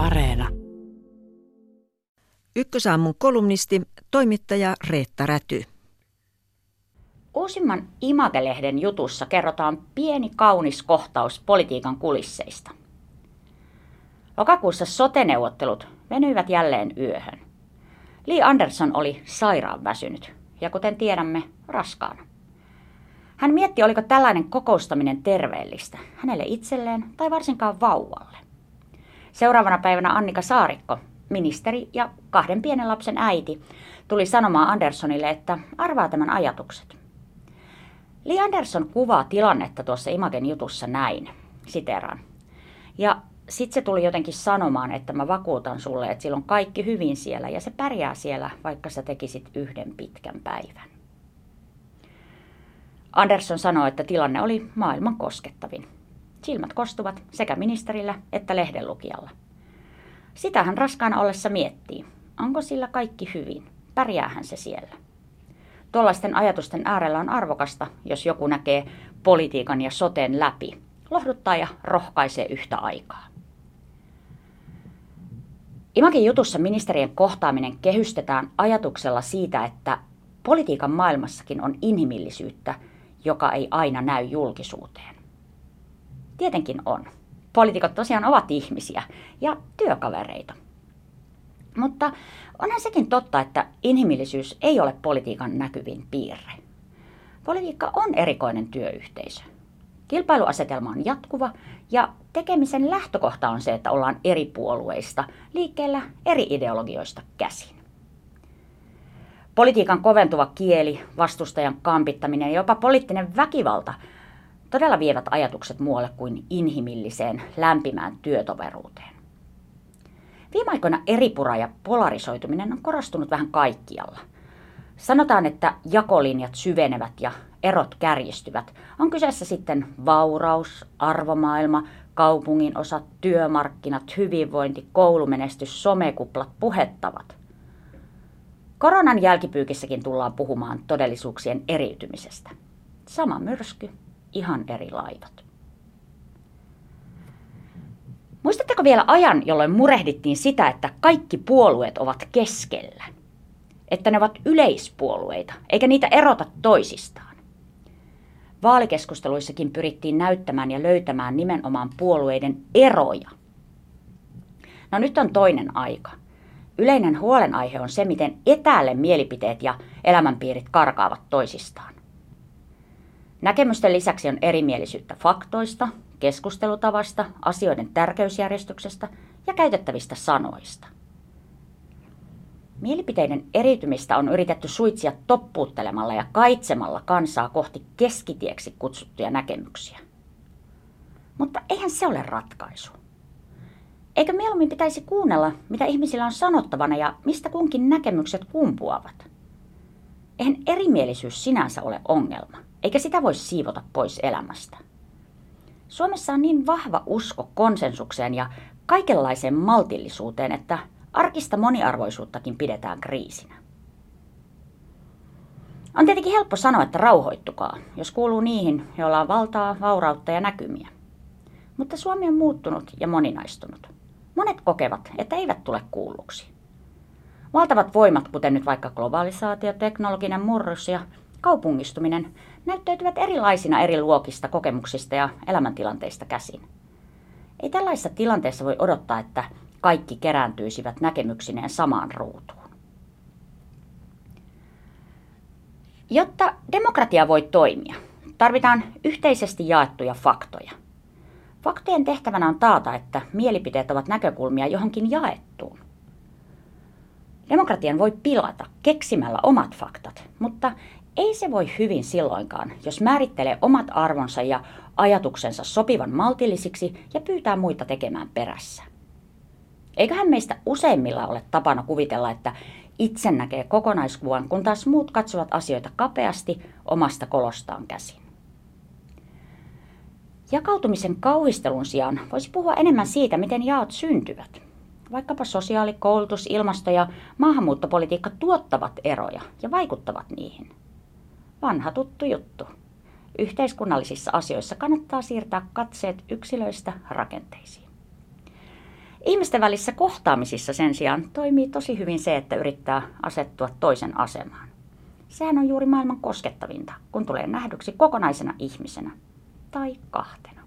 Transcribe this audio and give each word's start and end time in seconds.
Areena. 0.00 0.48
Ykkösaamun 2.56 3.14
kolumnisti, 3.18 3.82
toimittaja 4.10 4.74
Reetta 4.88 5.26
Räty. 5.26 5.62
Uusimman 7.34 7.88
Image-lehden 8.00 8.78
jutussa 8.78 9.26
kerrotaan 9.26 9.78
pieni 9.94 10.30
kaunis 10.36 10.82
kohtaus 10.82 11.42
politiikan 11.46 11.96
kulisseista. 11.96 12.70
Lokakuussa 14.36 14.84
soteneuvottelut 14.84 15.86
venyivät 16.10 16.50
jälleen 16.50 16.92
yöhön. 16.98 17.40
Lee 18.26 18.42
Anderson 18.42 18.96
oli 18.96 19.22
sairaan 19.24 19.84
väsynyt 19.84 20.32
ja 20.60 20.70
kuten 20.70 20.96
tiedämme, 20.96 21.42
raskaana. 21.68 22.22
Hän 23.36 23.54
mietti, 23.54 23.82
oliko 23.82 24.02
tällainen 24.02 24.44
kokoustaminen 24.44 25.22
terveellistä 25.22 25.98
hänelle 26.16 26.44
itselleen 26.46 27.04
tai 27.16 27.30
varsinkaan 27.30 27.80
vauvalle. 27.80 28.49
Seuraavana 29.32 29.78
päivänä 29.78 30.12
Annika 30.12 30.42
Saarikko, 30.42 30.98
ministeri 31.28 31.88
ja 31.92 32.10
kahden 32.30 32.62
pienen 32.62 32.88
lapsen 32.88 33.18
äiti, 33.18 33.62
tuli 34.08 34.26
sanomaan 34.26 34.68
Anderssonille, 34.68 35.30
että 35.30 35.58
arvaa 35.78 36.08
tämän 36.08 36.30
ajatukset. 36.30 36.96
Li 38.24 38.40
Anderson 38.40 38.88
kuvaa 38.88 39.24
tilannetta 39.24 39.82
tuossa 39.82 40.10
Imagen 40.10 40.46
jutussa 40.46 40.86
näin, 40.86 41.30
siteraan. 41.66 42.20
Ja 42.98 43.16
sitten 43.48 43.74
se 43.74 43.82
tuli 43.82 44.04
jotenkin 44.04 44.34
sanomaan, 44.34 44.92
että 44.92 45.12
mä 45.12 45.28
vakuutan 45.28 45.80
sulle, 45.80 46.06
että 46.06 46.22
silloin 46.22 46.42
kaikki 46.42 46.86
hyvin 46.86 47.16
siellä 47.16 47.48
ja 47.48 47.60
se 47.60 47.70
pärjää 47.70 48.14
siellä, 48.14 48.50
vaikka 48.64 48.90
sä 48.90 49.02
tekisit 49.02 49.56
yhden 49.56 49.94
pitkän 49.96 50.40
päivän. 50.44 50.90
Andersson 53.12 53.58
sanoi, 53.58 53.88
että 53.88 54.04
tilanne 54.04 54.42
oli 54.42 54.70
maailman 54.74 55.16
koskettavin. 55.16 55.99
Silmät 56.42 56.72
kostuvat 56.72 57.22
sekä 57.30 57.56
ministerillä 57.56 58.14
että 58.32 58.56
lehdenlukijalla. 58.56 59.30
Sitä 60.34 60.62
hän 60.62 60.78
raskaana 60.78 61.20
ollessa 61.20 61.48
miettii. 61.48 62.04
Onko 62.40 62.62
sillä 62.62 62.88
kaikki 62.88 63.30
hyvin? 63.34 63.64
Pärjäähän 63.94 64.44
se 64.44 64.56
siellä? 64.56 64.96
Tuollaisten 65.92 66.36
ajatusten 66.36 66.82
äärellä 66.84 67.18
on 67.18 67.28
arvokasta, 67.28 67.86
jos 68.04 68.26
joku 68.26 68.46
näkee 68.46 68.86
politiikan 69.22 69.80
ja 69.80 69.90
soteen 69.90 70.40
läpi, 70.40 70.78
lohduttaa 71.10 71.56
ja 71.56 71.66
rohkaisee 71.84 72.46
yhtä 72.46 72.76
aikaa. 72.76 73.26
Imakin 75.94 76.24
jutussa 76.24 76.58
ministerien 76.58 77.10
kohtaaminen 77.14 77.78
kehystetään 77.78 78.50
ajatuksella 78.58 79.20
siitä, 79.20 79.64
että 79.64 79.98
politiikan 80.42 80.90
maailmassakin 80.90 81.62
on 81.62 81.74
inhimillisyyttä, 81.82 82.74
joka 83.24 83.52
ei 83.52 83.68
aina 83.70 84.02
näy 84.02 84.24
julkisuuteen. 84.24 85.19
Tietenkin 86.40 86.82
on. 86.86 87.04
Poliitikot 87.52 87.94
tosiaan 87.94 88.24
ovat 88.24 88.50
ihmisiä 88.50 89.02
ja 89.40 89.56
työkavereita. 89.76 90.54
Mutta 91.76 92.12
onhan 92.58 92.80
sekin 92.80 93.06
totta, 93.06 93.40
että 93.40 93.66
inhimillisyys 93.82 94.56
ei 94.62 94.80
ole 94.80 94.94
politiikan 95.02 95.58
näkyvin 95.58 96.06
piirre. 96.10 96.52
Politiikka 97.44 97.90
on 97.96 98.14
erikoinen 98.14 98.66
työyhteisö. 98.66 99.42
Kilpailuasetelma 100.08 100.90
on 100.90 101.04
jatkuva 101.04 101.50
ja 101.90 102.08
tekemisen 102.32 102.90
lähtökohta 102.90 103.48
on 103.50 103.60
se, 103.60 103.74
että 103.74 103.90
ollaan 103.90 104.16
eri 104.24 104.44
puolueista 104.44 105.24
liikkeellä 105.54 106.02
eri 106.26 106.46
ideologioista 106.50 107.22
käsin. 107.38 107.76
Politiikan 109.54 110.02
koventuva 110.02 110.50
kieli, 110.54 111.00
vastustajan 111.16 111.76
kampittaminen 111.82 112.48
ja 112.48 112.54
jopa 112.54 112.74
poliittinen 112.74 113.36
väkivalta 113.36 113.94
todella 114.70 114.98
vievät 114.98 115.24
ajatukset 115.30 115.80
muualle 115.80 116.10
kuin 116.16 116.44
inhimilliseen, 116.50 117.42
lämpimään 117.56 118.16
työtoveruuteen. 118.22 119.10
Viime 120.54 120.70
aikoina 120.70 121.02
eripura 121.06 121.56
ja 121.56 121.68
polarisoituminen 121.84 122.72
on 122.72 122.82
korostunut 122.82 123.30
vähän 123.30 123.48
kaikkialla. 123.48 124.18
Sanotaan, 124.96 125.46
että 125.46 125.74
jakolinjat 125.90 126.54
syvenevät 126.54 127.20
ja 127.20 127.32
erot 127.62 127.94
kärjistyvät. 127.98 128.74
On 128.98 129.10
kyseessä 129.10 129.44
sitten 129.44 129.88
vauraus, 130.04 130.86
arvomaailma, 130.98 131.84
kaupungin 132.14 132.78
osat, 132.78 133.04
työmarkkinat, 133.20 134.16
hyvinvointi, 134.16 134.86
koulumenestys, 134.92 135.82
somekuplat, 135.82 136.48
puhettavat. 136.60 137.36
Koronan 138.78 139.22
jälkipyykissäkin 139.22 140.02
tullaan 140.02 140.32
puhumaan 140.32 140.78
todellisuuksien 140.86 141.62
eriytymisestä. 141.68 142.50
Sama 143.08 143.38
myrsky, 143.38 143.90
ihan 144.32 144.64
eri 144.68 144.90
laivat. 144.90 145.44
Muistatteko 148.42 148.84
vielä 148.84 149.04
ajan, 149.06 149.46
jolloin 149.46 149.70
murehdittiin 149.70 150.36
sitä, 150.36 150.68
että 150.68 150.90
kaikki 151.00 151.36
puolueet 151.38 151.98
ovat 151.98 152.28
keskellä? 152.32 153.04
Että 153.88 154.10
ne 154.10 154.18
ovat 154.18 154.38
yleispuolueita, 154.44 155.54
eikä 155.70 155.86
niitä 155.86 156.06
erota 156.06 156.46
toisistaan. 156.62 157.36
Vaalikeskusteluissakin 158.62 159.70
pyrittiin 159.70 160.18
näyttämään 160.18 160.70
ja 160.70 160.82
löytämään 160.82 161.36
nimenomaan 161.36 161.90
puolueiden 161.96 162.56
eroja. 162.74 163.30
No 164.92 164.98
nyt 164.98 165.18
on 165.18 165.32
toinen 165.32 165.76
aika. 165.76 166.10
Yleinen 166.78 167.20
huolenaihe 167.20 167.80
on 167.80 167.88
se, 167.88 168.04
miten 168.04 168.38
etäälle 168.46 168.94
mielipiteet 168.94 169.62
ja 169.62 169.78
elämänpiirit 170.04 170.68
karkaavat 170.70 171.20
toisistaan. 171.30 171.94
Näkemysten 173.42 173.92
lisäksi 173.92 174.28
on 174.28 174.38
erimielisyyttä 174.42 175.16
faktoista, 175.18 175.88
keskustelutavasta, 176.18 177.24
asioiden 177.42 177.88
tärkeysjärjestyksestä 177.94 179.08
ja 179.46 179.54
käytettävistä 179.54 180.14
sanoista. 180.14 180.86
Mielipiteiden 182.80 183.44
eriytymistä 183.54 184.16
on 184.16 184.28
yritetty 184.28 184.68
suitsia 184.68 185.12
toppuuttelemalla 185.26 186.14
ja 186.14 186.26
kaitsemalla 186.32 187.02
kansaa 187.04 187.48
kohti 187.48 187.82
keskitieksi 187.96 188.74
kutsuttuja 188.78 189.30
näkemyksiä. 189.30 189.98
Mutta 191.38 191.60
eihän 191.68 191.90
se 191.90 192.06
ole 192.06 192.22
ratkaisu. 192.22 192.92
Eikö 194.16 194.32
mieluummin 194.32 194.68
pitäisi 194.68 195.00
kuunnella, 195.00 195.52
mitä 195.68 195.84
ihmisillä 195.84 196.24
on 196.24 196.32
sanottavana 196.32 196.96
ja 196.96 197.14
mistä 197.24 197.48
kunkin 197.48 197.88
näkemykset 197.88 198.44
kumpuavat? 198.44 199.30
Eihän 200.38 200.56
erimielisyys 200.66 201.44
sinänsä 201.44 201.82
ole 201.82 202.00
ongelma, 202.08 202.56
eikä 202.82 202.98
sitä 202.98 203.22
voi 203.22 203.34
siivota 203.34 203.82
pois 203.92 204.20
elämästä. 204.22 204.76
Suomessa 205.88 206.32
on 206.32 206.42
niin 206.42 206.66
vahva 206.66 207.02
usko 207.06 207.48
konsensukseen 207.54 208.34
ja 208.34 208.50
kaikenlaiseen 208.86 209.54
maltillisuuteen, 209.54 210.52
että 210.52 210.78
arkista 211.12 211.56
moniarvoisuuttakin 211.56 212.56
pidetään 212.56 213.00
kriisinä. 213.00 213.54
On 215.98 216.06
tietenkin 216.06 216.32
helppo 216.32 216.56
sanoa, 216.56 216.82
että 216.82 216.98
rauhoittukaa, 216.98 217.76
jos 217.96 218.10
kuuluu 218.10 218.40
niihin, 218.40 218.88
joilla 218.98 219.20
on 219.20 219.28
valtaa, 219.28 219.76
vaurautta 219.80 220.32
ja 220.32 220.40
näkymiä. 220.40 220.88
Mutta 221.76 221.96
Suomi 221.96 222.28
on 222.28 222.36
muuttunut 222.38 222.90
ja 223.00 223.08
moninaistunut. 223.08 223.88
Monet 224.34 224.60
kokevat, 224.60 225.10
että 225.18 225.36
eivät 225.36 225.64
tule 225.64 225.82
kuulluksi. 225.90 226.46
Valtavat 227.52 227.94
voimat, 227.94 228.28
kuten 228.28 228.54
nyt 228.54 228.66
vaikka 228.66 228.90
globalisaatio, 228.90 229.72
teknologinen 229.72 230.40
murros 230.40 230.88
ja 230.88 231.00
kaupungistuminen, 231.40 232.34
näyttäytyvät 232.66 233.18
erilaisina 233.18 233.80
eri 233.80 234.00
luokista, 234.00 234.48
kokemuksista 234.48 235.14
ja 235.14 235.28
elämäntilanteista 235.46 236.24
käsin. 236.24 236.60
Ei 237.62 237.70
tällaisessa 237.70 238.08
tilanteessa 238.08 238.64
voi 238.64 238.76
odottaa, 238.78 239.18
että 239.18 239.44
kaikki 239.80 240.16
kerääntyisivät 240.16 241.00
näkemyksineen 241.00 241.70
samaan 241.70 242.10
ruutuun. 242.14 242.70
Jotta 246.10 246.54
demokratia 246.72 247.28
voi 247.28 247.42
toimia, 247.42 247.94
tarvitaan 248.38 248.84
yhteisesti 249.04 249.68
jaettuja 249.68 250.14
faktoja. 250.14 250.70
Faktojen 251.62 252.04
tehtävänä 252.04 252.48
on 252.48 252.58
taata, 252.58 252.94
että 252.94 253.22
mielipiteet 253.32 253.90
ovat 253.90 254.08
näkökulmia 254.08 254.66
johonkin 254.66 255.10
jaettuun. 255.10 255.78
Demokratian 257.48 257.98
voi 257.98 258.10
pilata 258.22 258.66
keksimällä 258.82 259.38
omat 259.42 259.76
faktat, 259.76 260.24
mutta 260.38 260.72
ei 261.20 261.34
se 261.34 261.50
voi 261.50 261.70
hyvin 261.78 262.04
silloinkaan, 262.04 262.72
jos 262.84 263.00
määrittelee 263.00 263.58
omat 263.62 263.86
arvonsa 263.90 264.42
ja 264.42 264.60
ajatuksensa 264.96 265.64
sopivan 265.64 266.10
maltillisiksi 266.10 267.06
ja 267.14 267.20
pyytää 267.20 267.56
muita 267.56 267.84
tekemään 267.84 268.28
perässä. 268.34 268.82
Eiköhän 269.96 270.30
meistä 270.30 270.56
useimmilla 270.66 271.26
ole 271.26 271.42
tapana 271.50 271.82
kuvitella, 271.82 272.30
että 272.30 272.52
itse 272.98 273.30
näkee 273.30 273.64
kokonaiskuvan, 273.64 274.48
kun 274.48 274.62
taas 274.62 274.86
muut 274.86 275.10
katsovat 275.10 275.48
asioita 275.50 275.90
kapeasti 275.96 276.62
omasta 276.84 277.26
kolostaan 277.26 277.86
käsin. 277.86 278.20
Jakautumisen 280.52 281.16
kauhistelun 281.16 281.86
sijaan 281.86 282.20
voisi 282.32 282.50
puhua 282.50 282.74
enemmän 282.74 283.06
siitä, 283.06 283.36
miten 283.36 283.66
jaot 283.66 283.90
syntyvät. 283.90 284.62
Vaikkapa 285.12 285.44
sosiaali-, 285.44 285.96
koulutus-, 285.98 286.48
ilmasto- 286.50 286.90
ja 286.90 287.06
maahanmuuttopolitiikka 287.38 288.30
tuottavat 288.38 289.00
eroja 289.04 289.40
ja 289.62 289.70
vaikuttavat 289.70 290.30
niihin. 290.36 290.79
Vanha 291.62 291.92
tuttu 291.92 292.24
juttu. 292.24 292.64
Yhteiskunnallisissa 293.38 294.30
asioissa 294.34 294.74
kannattaa 294.74 295.22
siirtää 295.22 295.66
katseet 295.72 296.24
yksilöistä 296.30 296.92
rakenteisiin. 297.10 297.88
Ihmisten 299.26 299.60
välissä 299.60 299.92
kohtaamisissa 299.92 300.72
sen 300.72 300.94
sijaan 300.94 301.30
toimii 301.32 301.68
tosi 301.68 301.98
hyvin 301.98 302.18
se, 302.18 302.36
että 302.36 302.56
yrittää 302.56 303.02
asettua 303.22 303.68
toisen 303.80 304.20
asemaan. 304.20 304.68
Sehän 305.28 305.58
on 305.58 305.68
juuri 305.68 305.86
maailman 305.86 306.20
koskettavinta, 306.20 306.92
kun 307.12 307.26
tulee 307.26 307.46
nähdyksi 307.46 307.92
kokonaisena 307.92 308.54
ihmisenä 308.58 309.10
tai 309.70 309.96
kahtena. 310.10 310.59